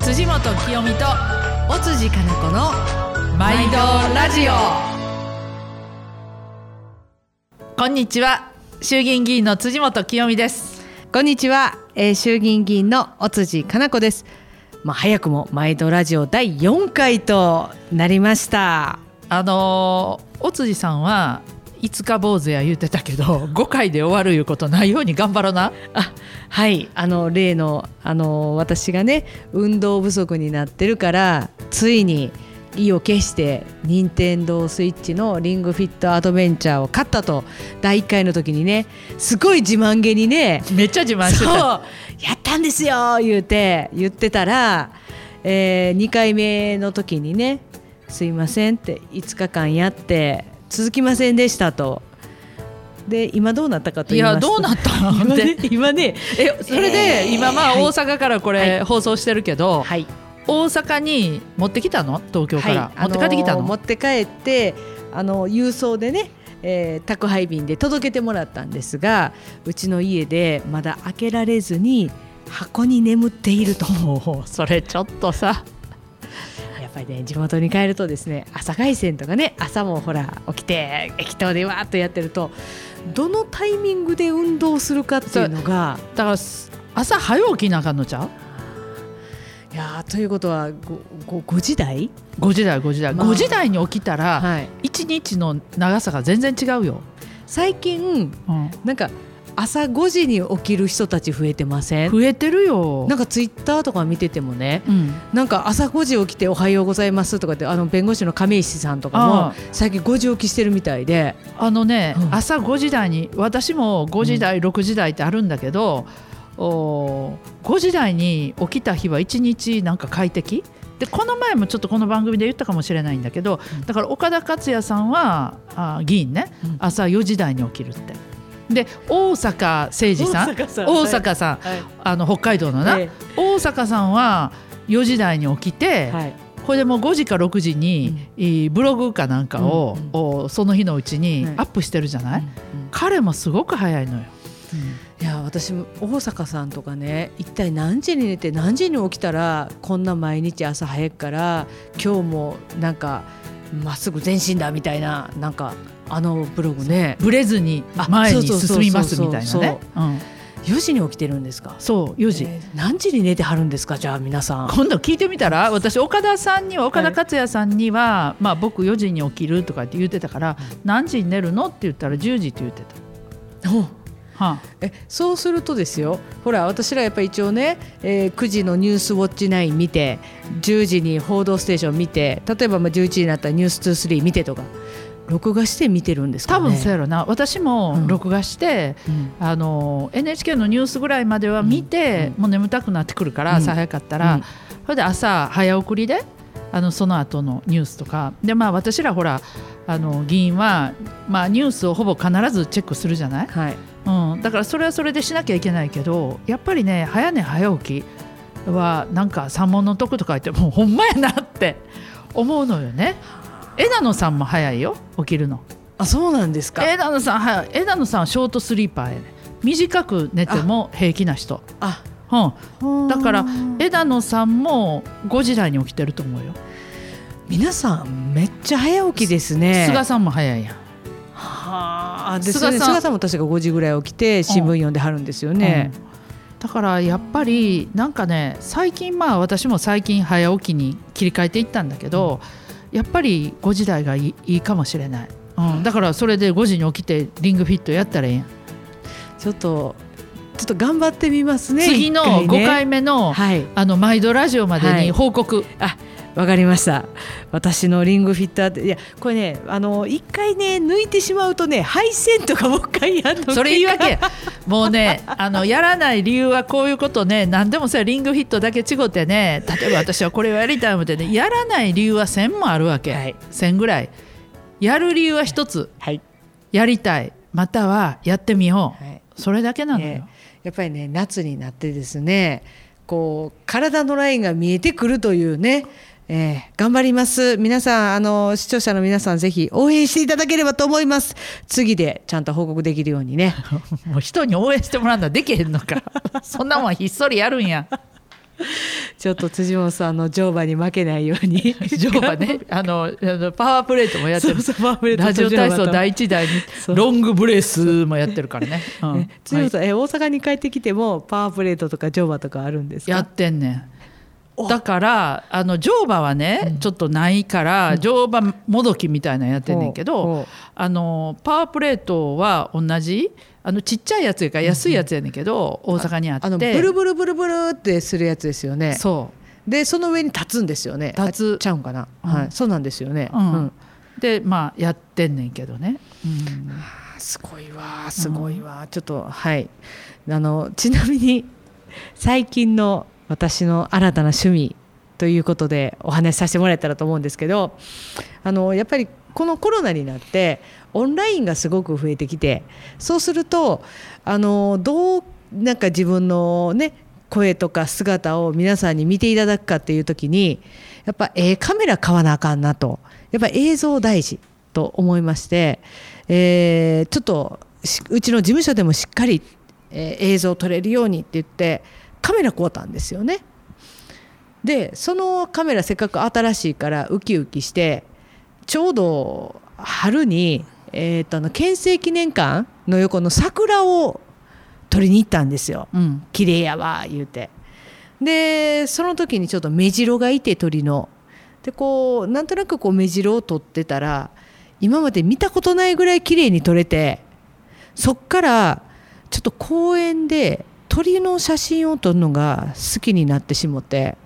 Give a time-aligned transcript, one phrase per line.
[0.00, 1.04] 辻本清美と
[1.68, 2.72] 尾辻金子の
[3.38, 3.76] 毎度
[4.14, 4.52] ラジオ
[7.76, 8.50] こんにちは
[8.82, 10.82] 衆議院議員の辻本清美です
[11.12, 14.24] こんにちは、えー、衆議院議員の尾辻かな子です。
[14.84, 19.00] まあ、早くも毎度ラジオ第4回となりました。
[19.28, 21.42] あのー尾辻さんは
[21.82, 23.24] 5日坊主や言うてたけど
[23.54, 25.72] 5回で終わるいうことないように頑張ろうな。
[25.94, 26.12] あ、
[26.48, 32.30] はい、あの例のあの私がね運動不足になってるからついに
[32.76, 37.44] 意を決して任天堂スイッチのリングフィットアドベンチャーを買ったと
[37.80, 38.86] 第1回の時にね
[39.18, 41.82] すごい自慢げにねめっちゃ自慢してそうた
[42.20, 44.90] やったんですよ言うて言ってたら、
[45.42, 47.60] え2回目の時にね
[48.08, 52.00] 「すいません」って5日間やって続きませんでしたと。
[53.08, 54.46] で今どうなったかとい言いますと。
[54.46, 55.12] やどうなったの？
[55.24, 57.34] 今ね今ねえそれでえー。
[57.34, 57.82] 今まあはい。
[57.82, 60.06] 大阪からこれ放送してるけど、はい。
[60.46, 62.22] 大阪に持ってきたの？
[62.32, 64.74] 東京から、持って帰ってきたの、あのー持って帰って
[65.12, 66.30] あの郵送でね、
[66.62, 69.32] えー宅配便で届けてもらったんですが
[69.64, 72.10] うちの家でまだ開けられずに
[72.48, 73.86] 箱に眠っていると。
[74.46, 75.46] それちょっとさ。
[75.48, 75.79] や
[76.90, 82.50] っぱりね地元に帰るとですね朝凱旋とかね朝もほら起きて駅頭でわーっとやってると
[83.14, 86.36] どのタイミングで運動するかっていうのがだから
[86.94, 88.28] 朝早起きなあかんのちゃう
[89.72, 90.74] いやーということは 5,
[91.26, 92.10] 5時台、
[92.40, 97.00] 5時台5時台、まあ5時台に起きたらはい、1日の長さが全然違うよ、
[97.46, 99.10] 最近うんなんか
[99.56, 102.10] 朝5時に起きる人たち増えてません？
[102.10, 103.06] 増えてるよ。
[103.08, 111.34] なんかツイッターとか見ててもねうん、なんか朝5時起きておはようございますとかってあの弁護士の亀石さんとかもあ最近5時起きしてるみたいで。
[111.58, 112.34] あのね、うん。
[112.34, 116.06] 朝5時台に私も5時台、6時台ってあるんだけど
[116.56, 117.34] お
[117.64, 120.62] 5時台に起きた日は1日なんか快適？
[120.98, 123.86] でこの前もちょっとこの番組で言ったかもしれないんだけど、うん。
[123.86, 126.76] だから岡田克也さんはあ議員ね、うん。
[126.78, 128.14] 朝4時台に起きるって
[128.70, 131.58] で大阪誠二さん大阪さん
[132.02, 134.52] あの北海道のな、え大阪さんは
[134.88, 136.12] 4時台に起きて、
[136.66, 141.54] これでもう5時か6時に、えーブログかなんかを、うその日のうちにはい。
[141.58, 142.48] アップしてるじゃない、うん
[142.92, 144.24] 彼もすごく早いのよ。
[145.20, 151.66] いや私も大阪さんとかね一体何時に寝て何時に起きたらこんな毎日朝早くから
[152.02, 153.22] 今日もなんか
[153.84, 155.74] まっすぐ前進だみたいななんか
[156.10, 157.16] あのブログね。
[157.20, 159.78] ブレずにあ前に進みますみたいなね。
[159.96, 160.18] うん。
[160.64, 161.74] 4時に起きてるんですか？
[161.78, 163.96] そう4時、えー何時に寝てはるんですか？
[163.96, 164.68] じゃあ皆さん。
[164.68, 172.82] 今度聞いてみたら私岡田さんには岡田克也さんには、まあ、僕4時に起きるとかって言ってたから、何時に寝るのって言ったら10時って言って
[173.62, 173.70] た。
[173.72, 173.88] おは
[174.38, 174.58] あ。
[174.82, 176.18] えそうするとですよ。
[176.44, 180.18] ほら私らやっぱり一応ね、えー9時の「ニュースウォッチ9」見て
[180.60, 184.62] 10時に「報道ステーション」見て例えばまあ11時になったら「ニュース2 3見てとか
[185.30, 186.66] 録画して見てるんですかね。
[186.66, 187.24] 多分そうやろな。
[187.24, 188.06] 私もうん。
[188.06, 189.32] 録画して、うん。
[189.38, 193.56] あの NHK のニュースぐらいまでは見て、もう眠たくなってくるから、うん。
[193.58, 194.42] 朝早かったら、うん。
[194.84, 196.24] それで朝早送りで
[196.72, 198.32] あのその後のニュースとか。
[198.42, 199.40] でまあ私らほら
[199.86, 200.92] あの議員は、
[201.28, 203.76] まあ、ニュースをほぼ必ずチェックするじゃない、はい。
[204.06, 211.76] うん、だからそれはそれでしなきゃいけないけどやっぱりね早寝早起きはなんか三問の得とか言ってもうほんまやなって
[212.34, 213.16] 思うのよね。
[213.80, 215.60] 枝野さんも早いよ起きるの。
[215.96, 216.84] あそうなんですか。
[216.84, 217.70] 枝野さんはい。
[217.72, 219.22] 枝野さんはショートスリーパーやね。
[219.62, 222.02] 短く寝ても平気な人、あ。
[222.80, 223.44] うん、だから
[223.78, 226.52] 枝野さんも5時台に起きてると思うよ、
[227.48, 229.86] 皆さんめっちゃ早起きですね。
[229.88, 230.74] 菅さんも早いやん。
[231.34, 232.38] はあ。
[232.40, 233.12] 菅さん。
[233.12, 236.58] も確か5時ぐらい起きて新聞読んではるんですよね、うん。
[236.60, 242.40] だからやっぱりなんかね最近まあ私も最近早起きに切り替えていったんだけど、
[242.92, 248.46] やっぱり5時台がいいいいかもしれない、うん、だからそれで5時に起きてリングフィットやったらええやん、
[249.38, 249.94] ちょっと
[250.56, 251.86] ちょっと頑張ってみますね。
[251.86, 252.64] 次の一ね。
[252.64, 253.64] 5回目の,、はい。
[253.74, 255.10] あの毎度ラジオまでにはい。
[255.10, 255.96] 報告、あ
[256.34, 257.04] わかりました。
[257.50, 263.52] 私のリングフィッターっていやこれねあの一回ね抜いてしまうとね配線とかもう一回やんの。
[263.54, 264.10] それ言い訳。
[264.10, 264.20] や
[264.66, 267.46] もうねあのやらない理由はこういうことね。
[267.46, 269.62] 何でもさリングフィットだけ違ってね。
[269.80, 271.32] 例えば私はこれをやりたい思ってね。
[271.32, 273.34] やらない理由は1000もあるわけ、はい。
[273.50, 274.08] 1000ぐらい。
[274.80, 275.90] やる理由は一つ。
[275.98, 276.20] はい、
[276.72, 277.32] やりたい。
[277.52, 279.22] またはやってみよう、はい。
[279.36, 280.24] それだけなのよ、ね。
[280.62, 282.62] やっぱりね夏になってですね
[283.06, 285.84] こう体のラインが見えてくるというね、
[286.32, 287.56] えー頑張ります。
[287.58, 291.34] 皆さんあの視聴者の皆さんぜひ応援していただければと思います。
[291.66, 293.52] 次でちゃんと報告できるようにね。
[294.06, 296.00] もう人に応援してもらうのはできへんのか。
[296.44, 297.84] そんなもんひっそりやるんや。
[299.18, 301.74] ちょっと辻本さんの乗馬に負けないように。
[301.98, 302.60] 乗馬ね。
[302.70, 303.10] あの
[303.56, 304.54] パワープレートもやってる。
[305.16, 306.50] ラジオ体操第一台に
[306.94, 309.06] ロングブレースもやってるからね、う。
[309.06, 313.12] んね辻はい本さん、え大阪に帰ってきてもパワープレートとか乗馬とかあるんですか？
[313.12, 313.72] やってんねん。
[313.72, 313.99] お
[314.68, 323.30] だからあの乗馬はね、ちょっとないから乗馬もどきみたいなのやってんねんけど、あのパワープレートは同じ
[323.62, 326.46] あのちっちゃいやつやから安いやつやねんけど、大阪にあって。
[326.46, 328.94] あのブルブルブルブルってするやつですよね。
[328.94, 329.30] そ
[329.66, 331.14] でその上に立つんですよね。
[331.16, 331.56] 立つ。
[331.56, 332.30] あちゃうんかな、うん。
[332.30, 332.46] はい。
[332.50, 333.52] そうなんですよね、う、うん。
[333.52, 333.72] うん。
[334.18, 336.70] でまあやってんねんけどね、うん。
[337.18, 339.68] すごいわすごいわ、ちょっとはい。
[340.28, 341.44] あのちなみに
[342.14, 344.76] 最近の私の新たな趣味
[345.16, 347.78] ということでお話しさせてもらえたらと思うんですけど
[348.42, 350.60] あのやっぱりこのコロナになって
[350.92, 352.64] オンラインがすごく増えてきて
[352.98, 353.84] そうすると
[354.24, 355.22] あのどう
[355.52, 356.92] なんか自分のね
[357.28, 360.60] 声とか姿を皆さんに見ていただくかっていう時に
[361.04, 362.98] やっぱええカメラ買わなあかんなと。
[363.30, 364.40] やっぱ映像大事
[364.72, 365.78] と思いまして、
[366.26, 367.60] えーちょっと
[368.10, 369.40] うちの事務所でもしっかり、
[369.90, 371.82] え映像を撮れるようにって言って
[372.22, 373.38] カメラ買うたんですよね。
[374.64, 378.04] でそのカメラせっかく新しいからウキウキして
[378.66, 384.20] ちょうど春に、えーとあの県政記念館の横の桜を
[384.90, 385.88] 撮りに行ったんですよ。
[385.94, 387.48] うん綺麗やわ言うて
[388.20, 391.08] でその時にちょっと目白がいて鳥の
[391.62, 394.30] でこうなんとなくこう目白を撮ってたら
[394.80, 397.20] 今まで見たことないぐらい綺麗に撮れて
[397.94, 398.82] そっから
[399.30, 404.18] ちょっと公園で鳥の写真を撮るのが好きになってしもて。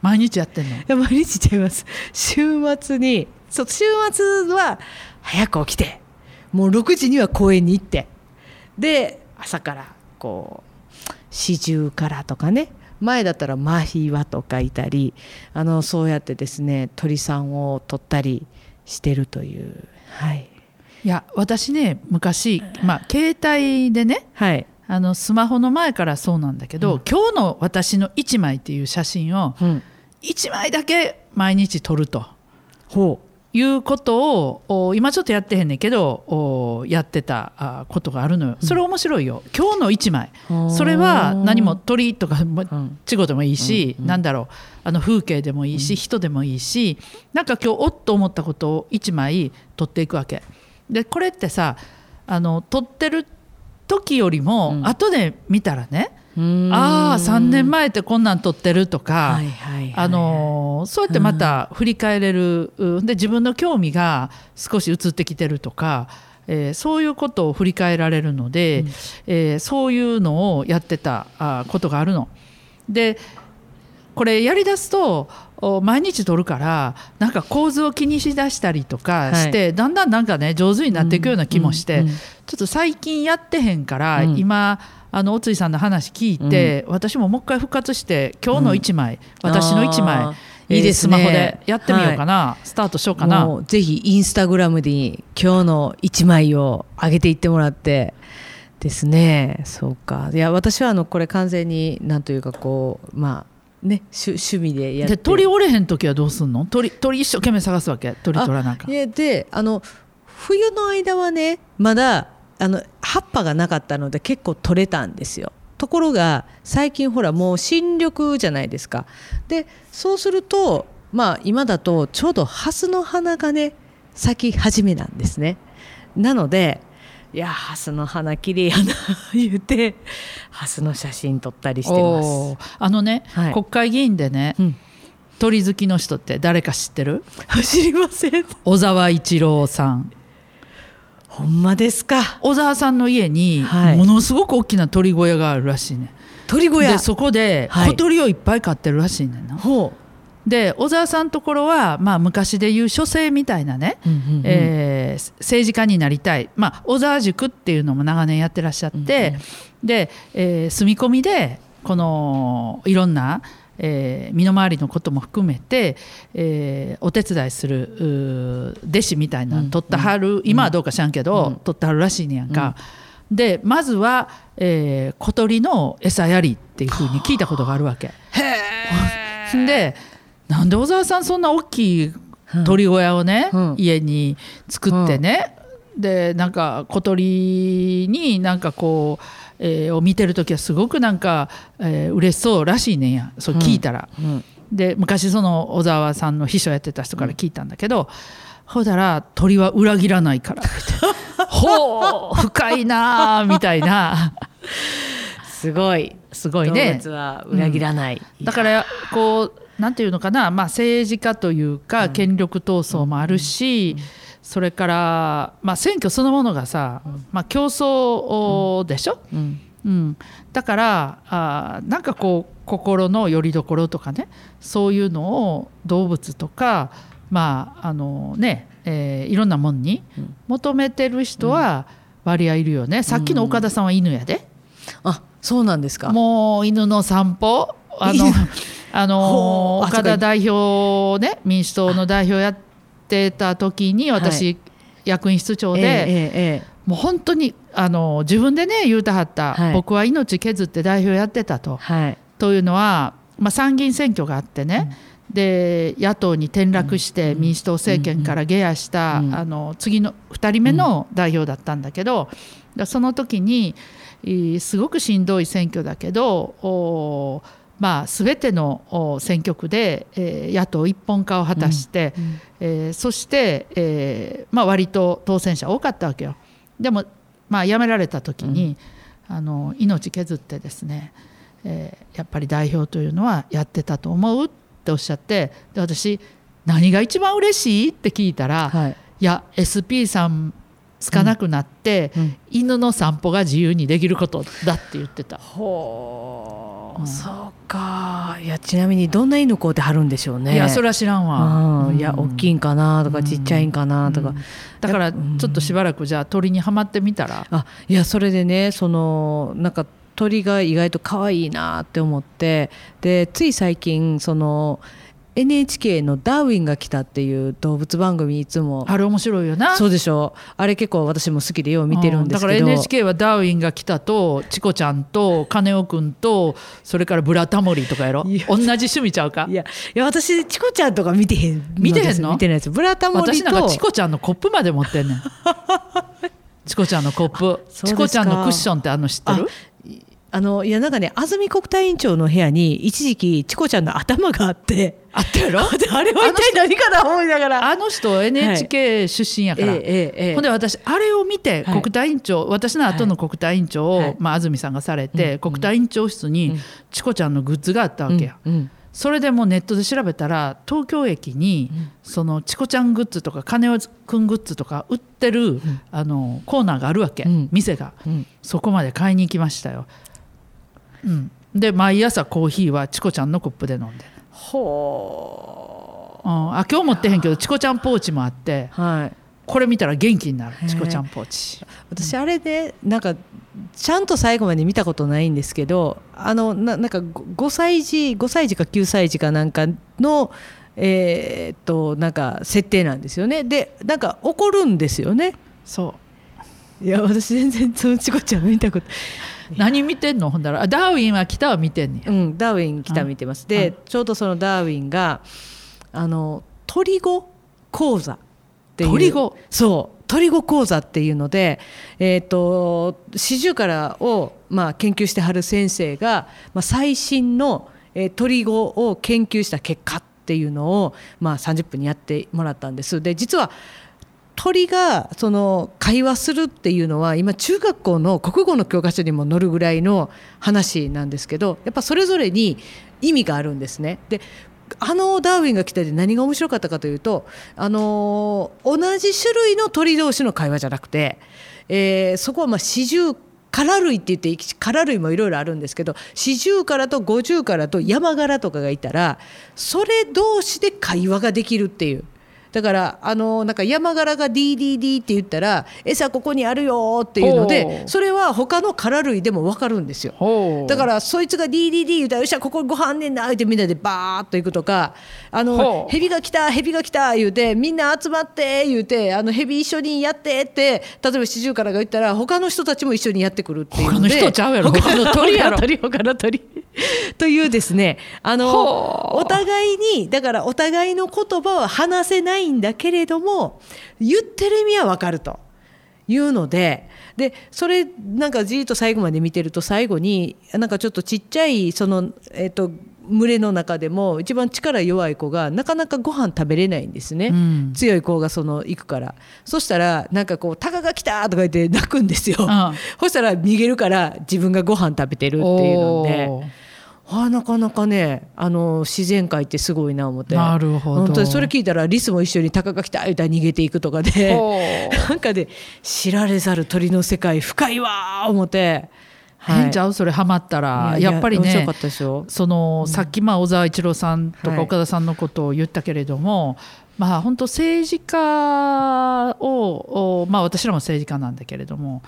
[0.00, 0.76] 毎日やってんの？
[0.76, 1.84] いや毎日ちゃいます。
[2.12, 2.42] 週
[2.80, 4.78] 末にそう週末は
[5.22, 6.00] 早く起きて。
[6.52, 8.06] もう6時には公園に行って。
[8.78, 10.62] で朝からこ
[11.08, 12.70] う四十からとかね。
[13.00, 15.14] 前だったらマヒワとかいたり
[15.54, 18.46] あのそうやってですね鳥さんを撮ったり
[18.84, 19.88] してるという。
[20.10, 20.48] はい。
[21.04, 27.00] いや私ね昔、まあ、携帯でねはい、あのスマホの前からそうなんだけど、うん。
[27.08, 29.82] 今日の私の1枚っていう写真をうん、
[30.22, 32.26] 1枚だけ毎日撮ると。
[32.88, 33.20] ほ
[33.54, 38.56] いうことをお今ちょっとやってへんねんけどおやってたあことがあるのよ。
[38.60, 40.30] それ面白いよ、今日の1枚。
[40.50, 40.70] う。
[40.70, 44.04] それは何も鳥とか稚語でもいいし、うん。
[44.04, 44.08] うん。
[44.08, 44.54] なんだろう。
[44.84, 46.96] あの風景でもいいし、人でもいいし
[47.34, 50.42] なんか今日おっと思ったことを1枚撮っていくわけ。
[50.88, 51.76] でこれってさ
[52.26, 53.26] あの撮ってる
[53.88, 54.86] 時よりも、うん。
[54.86, 56.40] 後で見たらね、う
[56.72, 66.08] ああ3年前ってこんなん撮ってるとか、はいはいはいあのーそうやってまた振り返れる、うんで自分の興味が少し移ってきてるとか、
[66.46, 68.84] えーそういうことを振り返られるので、
[69.26, 72.28] えーそういうのをやってたあことがあるの。
[72.88, 73.18] で
[74.14, 82.14] これやりだすとお毎日撮るからなんか構図を気にしだしたりとかして、だんだんなんかね上手になっていくような気もして、うんうん
[82.48, 84.38] ちょっと最近やってへんから、うん。
[84.38, 84.80] 今
[85.10, 90.34] あのおついさんの話聞いて、私ももう一回復活して今日の1枚、私の1枚
[90.70, 91.18] いいですね。
[91.18, 93.46] えースマホでやってみようかな、スタートしようかな。
[93.66, 98.14] ぜひインスタグラムに今日の一枚を上げていってもらって。
[98.80, 99.60] ですね。
[99.64, 100.30] そうか。
[100.32, 103.44] いや私はあのこれ完全になんというかこうま
[103.84, 105.16] あね趣趣味でやって。
[105.16, 106.64] で鳥折れへん時はどうすんの？
[106.64, 108.12] 鳥鳥一生懸命探すわけ？
[108.22, 109.82] 鳥取らなんいやであの
[110.24, 115.52] 冬の間はねまだあの葉っぱがなかったので結構取れたんですよ。
[115.78, 119.06] ところが最近ほらもう新緑じゃないですか。
[119.46, 123.74] でそうするとまあ今だとちょうどハスの花がね
[124.14, 125.56] 咲き始めなんですね。
[126.16, 126.80] なので
[127.32, 128.84] いやハスの花綺麗やな
[129.32, 129.94] 言うて
[130.50, 132.56] ハスの写真撮ったりしてます。
[132.78, 133.52] あのね、はい。
[133.52, 134.76] 国会議員でねうん、
[135.38, 137.22] 鳥好きの人って誰か知ってる？
[137.62, 138.44] 知りません。
[138.64, 140.10] 小沢一郎さん
[141.38, 142.38] ほんまですか。
[142.40, 143.96] 小沢さんの家にはい。
[143.96, 146.12] ものすごく大きな鳥小屋があるらしいね、
[146.46, 146.92] 鳥小屋。
[146.92, 147.90] でそこではい。
[147.90, 149.92] 小鳥をいっぱい飼ってるらしいねんな、ほ
[150.46, 154.42] で小沢さんのところは、まあ、昔でいう書生みたいなね、う、うんうんうん。
[154.44, 159.36] えー政治家になりたい、まあ、小沢塾っていうのも長年やってらっしゃって、
[159.82, 163.42] で、えー住み込みでこのいろんな、
[163.78, 165.96] えー身の回りのことも含めて、
[166.34, 171.56] えーお手伝いする弟子みたいなの取ってはる、今はどうか知らんけど、うん。
[171.56, 172.74] 取ってはるらしいねやんか。
[173.30, 178.10] でまずは、えー小鳥の餌やりっていうふうに聞いたことがあるわけ。
[179.66, 179.94] で
[180.48, 182.12] なんで小沢さんそんな大きい
[182.64, 183.74] 鳥小屋をね、うん。
[183.76, 184.36] 家に
[184.68, 185.57] 作ってね、
[185.96, 189.24] でなんか小鳥になんかこう、
[189.58, 193.32] えーを見てる時はすごくなんか、えー嬉しそうらしいねんや。
[193.38, 194.08] そう聞いたら。
[194.18, 194.44] うん。
[194.70, 198.08] で昔その小沢さんの秘書やってた人から聞いたんだけど、
[198.66, 200.62] ほんだら鳥は裏切らないから。
[200.62, 204.34] っ てほう深いなあみたいな。
[205.44, 206.14] すごい。
[206.32, 206.92] すごいね。
[206.92, 213.96] 動物は裏切らない、だからこうなんていうのかな、まあ、政治家というか権力闘争もあるし、
[214.48, 217.02] それから、まあ、選挙そのものがさ、
[217.32, 219.60] まあ、競争でしょ、うん。
[219.84, 220.16] うん、
[220.54, 224.26] だからあーなんかこう心の拠り所とかね
[224.58, 226.90] そういうのを動物とか
[227.28, 230.02] まああのね、えーいろんなもんに
[230.46, 231.86] 求めてる人は
[232.24, 234.48] 割合いるよね、さっきの岡田さんは犬やで、
[235.02, 236.10] あそうなんですか。
[236.10, 237.76] もう犬の散歩。
[238.00, 238.32] あの犬。
[238.92, 242.67] あの 岡田代表ね民主党の代表やって
[243.30, 244.58] た時に私、
[245.04, 249.72] 役員室長で、えええええもう本当にあの自分でね言うたはった、はい。
[249.74, 251.72] 僕は命削って代表やってたと。
[251.72, 251.76] え。
[251.76, 252.18] はい。
[252.38, 254.96] というのは、まあ、参議院選挙があってね、
[255.30, 262.30] で野党に転落して民主党政権から下野した、うんあの次の2人目の代表だったんだけど、
[262.74, 263.74] だその時に
[264.24, 267.42] えーすごくしんどい選挙だけど
[267.78, 272.12] まあ、全てのお選挙区で、えー野党一本化を果たして、
[272.60, 276.36] えーそして、えーまあ、割と当選者多かったわけよ。
[276.80, 277.04] でも、
[277.48, 278.76] まあ、辞められた時に、
[279.28, 281.12] あの命削ってですね、
[281.64, 284.50] えーやっぱり代表というのはやってたと思うっ
[284.84, 286.18] ておっしゃってで私
[286.66, 288.96] 何が一番嬉しいって聞いたら、はい。
[289.20, 290.52] いや SP さん
[291.00, 292.36] 少なくなって、うん。
[292.50, 295.38] 犬の散歩が自由にできることだって言ってた。
[295.38, 296.67] ほう、
[297.00, 297.06] うん。
[297.06, 298.38] そうか。
[298.42, 300.54] いやちなみにどんな犬飼うてはるんでしょうね。
[300.54, 301.88] いやそれは知らんわ。
[301.88, 301.96] うん。
[301.98, 304.36] いや大きいんかなとかちっちゃいんかなとか、うん。
[304.80, 309.86] だからちょっとしばらくじゃあ鳥にはまってみたら、あいやそれでねそのなんか
[310.16, 312.70] 鳥が意外と可愛いなって思って。
[313.00, 314.80] でつい最近その
[315.38, 318.84] NHK の「ダーウィンが来た」っていう動物番組いつも。
[318.88, 319.76] あれ面白いよな。
[319.76, 320.34] そうでしょ。
[320.36, 328.24] うあれ結構私も好きでよう見てるんですけど、うんだから NHK はダーウィンが来たとチコちゃんと金尾くんとそれからブラタモリとかやろ。
[328.24, 329.46] 同じ趣味ちゃうか？
[329.48, 332.32] いやいや私チコちゃんとか見てへん見てへんの？
[332.32, 332.70] 見てないです。
[332.70, 335.22] ブラタモリと私なんかチコちゃんのコップまで持ってんねん。
[336.66, 337.64] チコちゃんのコップ。
[337.72, 339.48] チコちゃんのクッションってあの知ってる？
[340.30, 344.98] あのいやなんかね安住国対委員長の部屋に一時期チコちゃんの頭があって。
[345.10, 345.60] あったやろ？
[345.78, 347.70] で あれは一体何かな思いながら。
[347.70, 350.34] あの人 NHK 出身やから、ええええええ。
[350.34, 351.80] ほんで私あれを見てはい。
[351.82, 354.16] 国対委員長、私の後の国対委員長を、はい。
[354.18, 356.60] まあ、安住さんがされて、国対委員長室に、うん。
[356.90, 358.70] チコちゃんのグッズがあったわけや、うんうん。
[358.92, 361.70] それでもうネットで調べたら東京駅に、
[362.02, 367.48] そのチコちゃんグッズとか金尾くんグッズとか売ってる、あのコーナーがあるわけ、うん。
[367.50, 368.26] 店が、うん。
[368.42, 369.86] そこまで買いに行きましたよ、
[371.04, 376.28] うん、で毎朝コーヒーはチコちゃんのコップで飲んでる、ほう。
[376.28, 379.12] ん、あ今日持ってへんけどチコちゃんポーチもあってうはい。
[379.46, 381.64] これ見たら元気になるチコちゃんポーチ。
[381.90, 383.14] 私あれでなんか
[383.74, 389.66] ちゃんと最後まで見たことないんですけどあのななんかご5歳児5歳児か9歳児かなんか
[389.98, 390.30] の
[390.76, 393.42] えーっとなんか設定なんですよね。
[393.42, 395.34] でなんか怒るんですよね。
[395.64, 395.94] そ
[396.82, 396.84] う。
[396.84, 398.86] いや私全然そのチコちゃん見たこと
[399.56, 400.30] 何見てんの？
[400.30, 400.62] ほんだら。
[400.62, 402.12] あダーウィンは来たは見てんねや。
[402.12, 403.46] うん、ダーウィン来た見てます。
[403.48, 405.20] で、ちょうどそのダーウィンが
[405.92, 407.30] あの鳥語
[407.70, 408.18] 講座っ
[408.76, 408.90] ていう。
[408.90, 409.36] 鳥語？
[409.50, 409.98] そう。
[410.08, 411.60] 鳥語講座っていうので、
[411.98, 423.02] えー、と四十からを、まあ、研究してはる先生が、まあ、最新の、えー鳥語を研究した結果っていうのを、まあ、30分にやってもらったんです。
[423.02, 423.50] で実は
[424.38, 432.56] 鳥がその会話するっていうのは今中学校の国語の教科書にも載るぐらいの話なんですけどやっぱそれぞれに
[433.00, 433.98] 意味があるんですね。
[434.08, 434.20] で
[434.78, 437.26] あのダーウィンが来たで何が面白かったかというと、
[437.56, 441.18] あのー同じ種類の鳥同士の会話じゃなくて、
[441.68, 443.14] えーそこはまあ四十
[443.50, 449.18] 殻類って言って殻類もいろいろあるんですけど四十殻と五十殻と山殻とかがいたら
[449.56, 452.04] それ同士で会話ができるっていう。
[452.52, 457.88] だからあのなんか山柄が DDD って言ったら餌ここにあるよっていうのほでう。
[457.88, 460.66] それは他の殻類でも分かるんですよ。
[460.66, 464.94] だからそいつが DDD 言うたらよっしゃここご飯ねんな言うてみんなでバーッと行くとか
[465.30, 474.72] あの蛇が来た蛇が来た言うてみんな集まって言うてあの蛇一緒にやってって例えば四十からが言ったら他の人たちも一緒にやってくるっていうので他の人ちゃうやろ。
[474.72, 475.58] 他他の鳥やろ。
[475.58, 476.42] 鳥他の鳥
[477.18, 483.60] というですねあのお互いにだからお互いの言葉は話せないんだけれども
[484.00, 485.40] 言ってる意味はわかると。
[486.10, 492.70] いうのででそれなんかじーっと最後まで見てると最後になんかちょっとちっちゃいそのえっ、と
[493.10, 497.72] 群れの中でも一番力弱い子がなかなかご飯食べれないんですね、うん。
[497.74, 499.14] 強い子がその行くから。
[499.44, 502.74] そしたらなんかこう「タカが来た!」とか言って泣くんですよ、うん。
[503.00, 506.28] そしたら逃げるから自分がご飯食べてるっていうので
[507.10, 510.34] あーなかなかねあの自然界ってすごいな思って。
[510.34, 511.06] なるほど。
[511.06, 514.38] 本当にそれ聞いたらリスも一緒に「タカが来た!」言ったら逃げていくとかで
[515.08, 515.48] なんかで
[515.82, 518.90] 知られざる鳥の世界深いわー思って。
[519.40, 519.92] 変ちゃう？
[519.92, 520.96] それハマったら。
[520.98, 522.24] いややっぱりね面白かったですよ。
[522.28, 524.56] そのさっきまあ小沢一郎さんとはい。
[524.58, 526.56] か岡田さんのことを言ったけれども、
[526.98, 532.02] まあ本当政治家をおまあ私らも政治家なんだけれども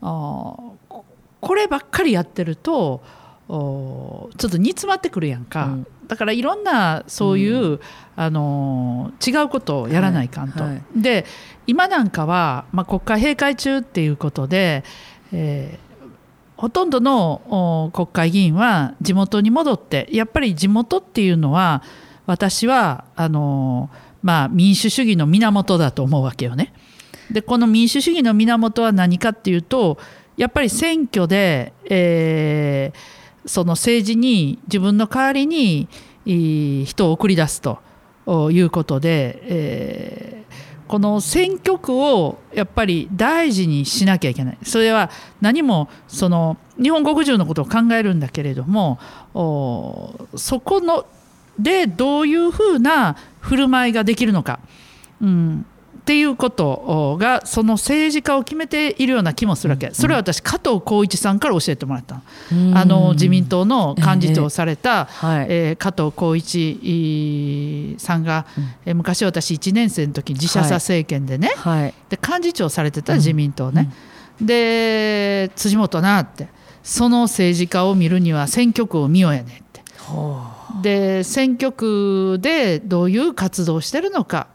[0.00, 1.02] あー
[1.40, 3.02] こればっかりやってると
[3.48, 7.80] おちょっと煮詰まってくるやんか、うんだからいろんなそういう、
[8.14, 10.62] あのー違うことをやらないかんと。
[10.62, 11.26] はいはで
[11.66, 14.84] 今なんかは、まあ、国会閉会中っていうことで、
[15.32, 15.86] えー
[16.56, 21.82] ほとんどのお国会議員は地元に戻ってやっぱり地元っていうのは
[22.24, 26.72] 私はあのーまあ、民主主義の源だと思うわけよね。
[27.30, 29.98] でこの民主主義の源は何かっていうと
[30.36, 35.88] やっぱり選挙で、えーその政治に自分の代わりに
[36.24, 37.78] 人を送り出すと
[38.50, 40.36] いうことで、えー
[40.86, 44.58] この選挙区をやっぱり大事にしなきゃいけない。
[44.62, 45.10] それは
[45.40, 48.98] 何もその日本国中のことを考えるんだけれども
[50.36, 51.06] そこの
[51.58, 54.60] でどういうふうな振る舞いができるのか、
[55.20, 55.66] うん、
[56.06, 59.90] っていうことがその政治家を決めているような気もするわけ。
[59.92, 62.20] それは私加藤浩一さんから教えてもらった。
[62.52, 65.46] のあの自民党の幹事長をされた、はい。
[65.48, 68.46] えー加藤浩一さんが、
[68.84, 71.94] えー昔私1年生の時自社さ政権でね、はい。
[72.08, 73.90] で幹事長されてた自民党ね、
[74.40, 76.46] で辻元なって
[76.84, 79.82] その政治家を見るには選挙区を見ようやねって。
[80.82, 84.46] で選挙区でどういう活動をしてるのか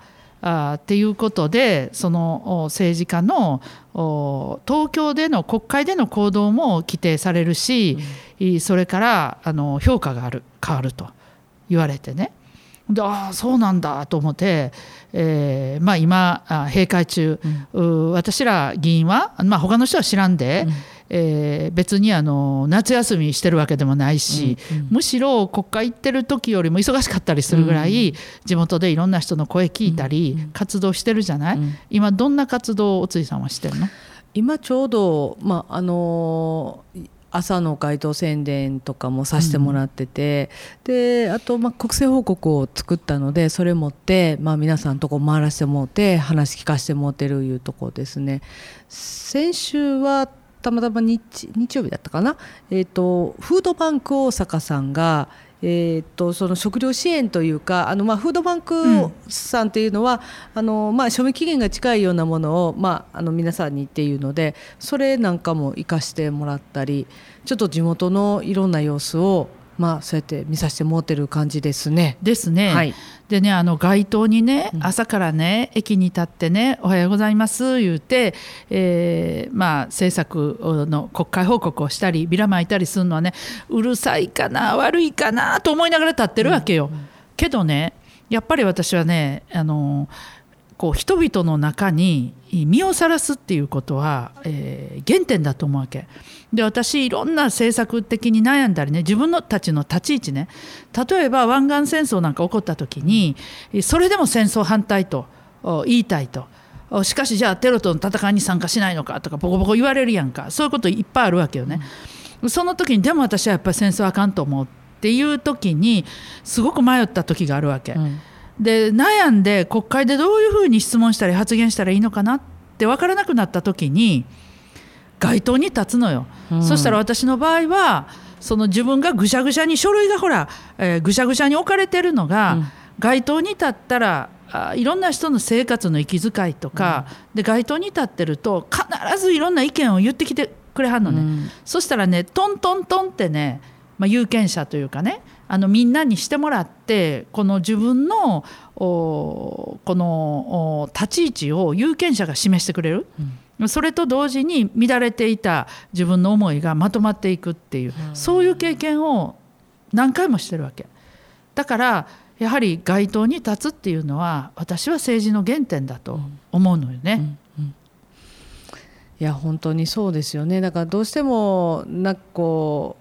[0.42, 3.62] あーっていうことでそのお政治家の
[3.94, 7.98] お東京での国会での行動も規定されるし、
[8.40, 11.08] いそれからあの評価がある変わると
[11.70, 12.32] 言われてね。
[12.90, 14.72] でああそうなんだと思って、
[15.14, 17.40] えーまあ、今あ閉会中、
[17.74, 20.68] う私ら議員は、まあ、他の人は知らんで、
[21.14, 24.58] えー別にあの夏休みしてるわけでもないし、
[24.90, 28.14] むしろ国会行ってる時よりも忙しかったりするぐらい、
[28.46, 33.88] 地元でいろんな人の声聞いたり、活動してるじゃない、今どんな活動をおついさんはしてるの？
[34.34, 40.50] 今ちょうど、まああのー朝の街頭宣伝とかもさせてもらってて、
[40.84, 48.42] であと、まあ、国政報告を作ったのでそれ持って、まあ、皆さんとこ回らせてもらって話聞かせてもらってるいうとこですね。
[48.90, 50.28] 先週は
[50.62, 52.38] たまたま日日曜日だったかな、
[52.70, 55.28] えー、とフードバンク大阪さんが、
[55.62, 60.22] えー、とその食料支援というかあの、まあ、フードバンクさんっていうのは、
[60.54, 67.08] あのまあ、賞味期限が近いようなものを、まあ、あの皆さんにっていうのでそれなんかも活かしてもらったり
[67.46, 72.18] ちょっと地元のいろんな様子を、まあ、そうやって見させてもらってる感じですね。
[72.22, 72.74] ですね。
[72.74, 72.94] はい
[73.32, 78.34] でねあの街頭にね朝からね駅に立ってね「おはようございます」言うて、
[78.70, 83.34] えーまあ政策の国会報告をしたりビラ巻いたりするのはね
[83.70, 86.90] うるさいかな悪いかなと思いながら立ってるわけよ。
[87.38, 87.94] けどね
[88.30, 90.10] やっぱり私はねあの
[90.82, 96.08] こう人々の中に身をさらすっていうことは、えー原点だと思うわけ。
[96.52, 100.48] で私いろんな政策的に悩んだりね自分のたちの立ち位置ね。
[101.08, 103.36] 例えば湾岸戦争なんか起こった時に
[103.84, 105.28] それでも戦争反対と
[105.62, 106.48] お言いたいと。
[106.90, 110.50] おしかしじゃあテロとの戦いに参加しないのかとかボコボコ言われるやんか。
[110.50, 111.80] そういうこといっぱいあるわけよね。
[112.48, 114.68] その時にでも私はやっぱり戦争あかんと思うっ
[115.00, 116.06] ていう時に
[116.44, 117.92] すごく迷った時があるわけ。
[117.92, 118.20] うん
[118.60, 122.42] で悩んで国会でどういうふうに質問したり発言したらいいのかなっ
[122.78, 124.26] て分からなくなった時に
[125.20, 126.64] 街頭に立つのよ、うん。
[126.64, 128.08] そしたら私の場合は
[128.40, 132.66] その自分がぐしゃぐしゃに書類がほら、えーぐしゃぐしゃに置かれてるのが、うん。
[133.00, 141.50] 街頭に立ったらあいろんな人の生活の息遣いとか、で街頭に立ってると必ずいろんな意見を言ってきてくれはんのね、うん。
[141.66, 143.62] そしたらねトントントンってね、
[143.98, 145.22] まあ、有権者というかね
[145.54, 148.46] あのみんなにしてもらってこの自分の
[148.78, 153.06] おこのお立ち位置を有権者が示してくれる、
[153.68, 159.36] それと同時に乱れていた自分の思いがまとまっていくっていう、そういう経験を
[159.92, 160.86] 何回もしてるわけ。
[161.54, 162.08] だから
[162.40, 166.22] やはり街頭に立つっていうのは私は政治の原点だと
[166.54, 167.38] 思うのよね。
[167.60, 167.76] うんうん。
[169.20, 170.62] いや本当にそうですよね。
[170.62, 172.96] だからどうしてもなんかこ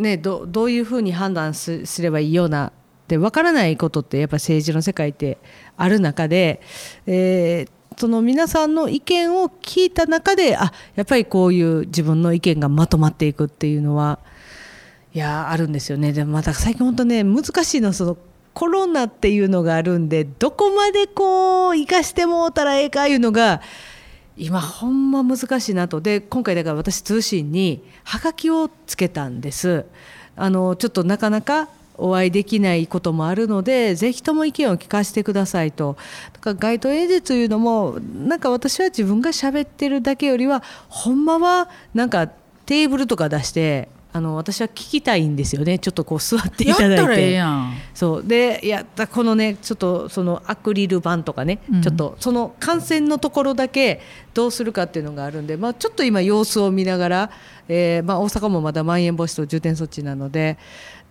[0.00, 2.72] ねどどういうふうに判断すればいいような
[3.08, 5.38] で分からないことってやっぱ政治の世界って
[5.76, 6.60] ある中で、
[7.06, 14.20] えー、その皆さんの意見を聞いた中であやっぱりこういう自分の意見がまとまっていくっていうのは
[15.12, 16.12] いやあるんですよね。
[16.12, 18.16] でもまた最近本当ね難しいのはその
[18.54, 23.60] コロナっていうのがあるんでどこまでこう生かしてもうたらええかいうのが
[24.36, 26.00] 今ほんま難しいなと。
[26.00, 29.84] で今回だから私通信にはがきをつけたんです。
[30.36, 35.96] あのちょっとなかなかお会いできないこともあるのでぜひとも意見を聞かせてくださいと。
[36.32, 42.28] だから街頭演説というのもなんか私は自分が喋ってるだけよりはほんまはなんか
[42.66, 45.78] テーブルとか出してあの私は聞きたいんですよね。
[45.78, 47.40] ちょっとこう座っていただいて。
[47.94, 48.24] そう。
[48.26, 54.00] でやったこのねちょっとそのアクリル板とかね、うん、ちょっとその感染のところだけ
[54.34, 57.30] どうするかっていうのがあるんで、まあ、ちょっと今様子を見ながら、
[57.68, 60.58] えーまあ、大阪もまだまん延防止等重点措置なので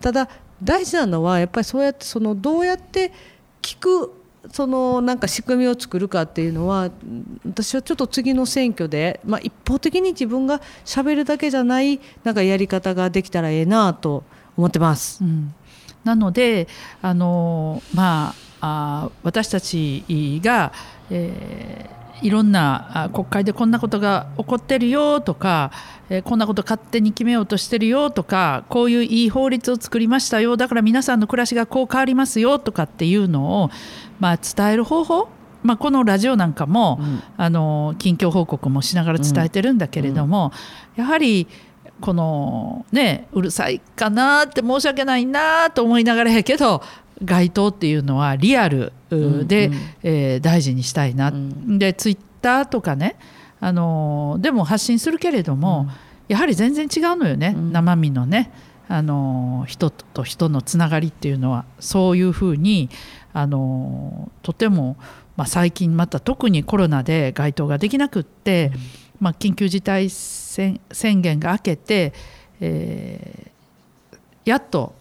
[0.00, 0.28] ただ
[0.62, 3.12] 大事なのはやっぱりそうやってそのどうやって
[3.62, 4.19] 聞く
[4.52, 6.90] そのなんか仕組みを作るかっていうのは
[7.46, 14.24] 私はちょっと次の選挙で、まあ、一方的に自分がしゃべるだけじゃないなんかやり方ができたらええなと
[14.56, 15.22] 思ってます。
[15.22, 15.54] うん、
[16.04, 16.68] なので
[17.02, 20.04] あの、まあ、あ私たち
[20.42, 20.72] が、
[21.10, 25.70] えーいろんな国会でこんなことが起こってるよとか、
[26.08, 30.56] えこんなこと勝手に決めようとしてるよとかこういういい法律を作りましたよ。
[30.56, 33.70] だから皆さんの暮らしがこう変わりますよとかっていうのを、
[34.18, 35.28] まあ、伝える方法
[35.62, 40.52] まあ、このラジオなんかも、うん、あの近況報告もしながら伝えてるんだけれども、
[40.96, 41.48] うん、やはり
[42.00, 46.82] このねうるさいかなって申し訳ないなと思いながらやけど
[47.22, 53.16] 街頭っていうのはリアルで、うんうん、えー、大事にしたいな、うん、でツイッターとかね
[53.60, 55.88] あのでも発信するけれども、うん、
[56.28, 58.50] やはり全然違うのよね、うん、生身のね
[58.88, 61.64] あの人と人のつながりっていうのは。
[61.78, 62.90] そういうふうに
[63.32, 64.96] あのとても、
[65.36, 68.72] まあ、最近また特にコロナで街頭ができなくって、
[69.20, 70.80] まあ、緊急事態宣
[71.20, 72.12] 言が明けて、
[72.60, 74.16] えー、
[74.50, 74.94] やっと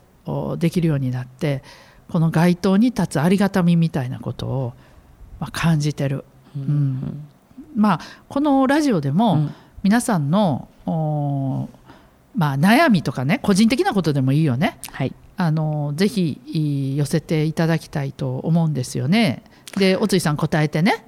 [0.59, 1.63] できるようになって
[2.09, 4.73] この街頭に立つありがたみみたいなことを、
[5.39, 7.27] まあ、感じてる、うん、うん、
[7.75, 9.49] まあこのラジオでも
[9.83, 10.67] 皆さんの、
[12.35, 19.43] まあ、悩みとかね個人的なことでもいいよね、はい、あのぜひ寄せていただきたいと思うんですよね。
[19.77, 21.05] でおついさん答えてね。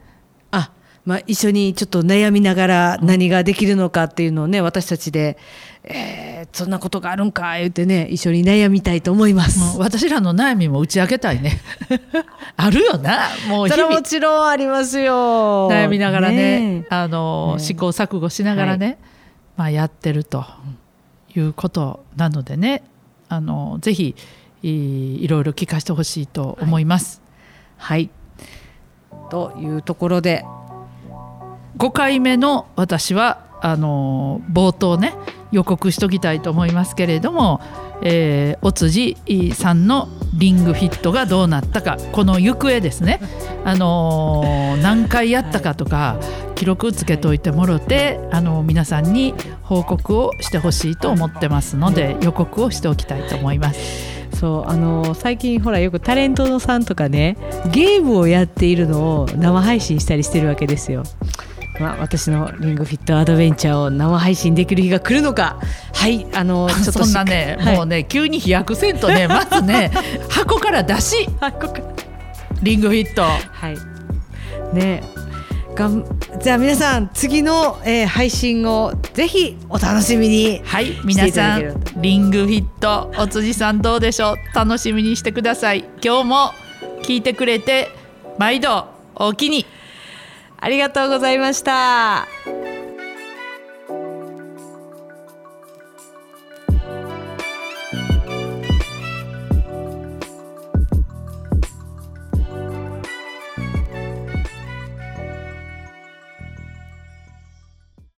[0.52, 0.72] あ
[1.04, 5.38] まあ、一緒にちょっと悩みながら何ができるのかっていうのをね私たちで、
[5.84, 11.62] えー、そんなことがあるんか言ってね一緒に悩みたいと思います、私らの悩みも打ち明けたいね。
[12.58, 13.30] あるよな。
[13.48, 15.70] もうそれもちろんありますよ。
[15.72, 16.36] 悩みながらね、
[16.82, 18.98] ね、あの、ね、試行錯誤しながらね、はい、
[19.58, 20.46] まあ、やってると
[21.36, 22.84] いうことなのでね
[23.30, 24.16] あのぜひ
[24.62, 27.22] いろいろ聞かせてほしいと思います。
[27.78, 28.10] はい、
[29.10, 30.46] はい、というところで
[31.78, 35.14] 5回目の私はあの冒頭ね
[35.52, 37.62] 予告しときたいと思いますけれども、
[38.02, 39.18] えー、お辻
[39.54, 43.20] さんのリングフィットがどうなったかこの行方ですね、
[43.64, 46.20] あのー、何回やったかとか
[46.56, 54.12] 記録つけといてもろて、あのー、皆さんに報告をしてほしいと思ってますので予告をしておきたいと思います。
[54.42, 57.38] そうあの最近ほらよくタレントさんとかね
[57.72, 61.04] ゲームをやっているのを生配信したりしてるわけですよ。
[61.82, 65.60] まあ、私のリングフィットアドベンチャーを生配信できる日が来るのか。
[65.94, 69.92] はいあの ちょっとそんなね、はい、もうね急に飛躍せんとね まずね
[70.30, 71.28] 箱から出し。
[71.40, 71.84] 箱から。
[72.64, 73.24] リングフィット。
[73.24, 73.40] は
[73.70, 73.78] い。
[74.74, 75.04] ね
[75.76, 76.06] がん
[76.42, 84.36] じゃあ皆さん次の、えー、配信をぜひお楽しみにはい皆さんリングフィットお辻さんどうでしょう。
[84.56, 85.86] 楽しみにしてください。
[86.04, 86.52] 今日も
[87.04, 87.90] 聞いてくれて
[88.38, 89.66] 毎度おおきに
[90.62, 92.28] ありがとうございました。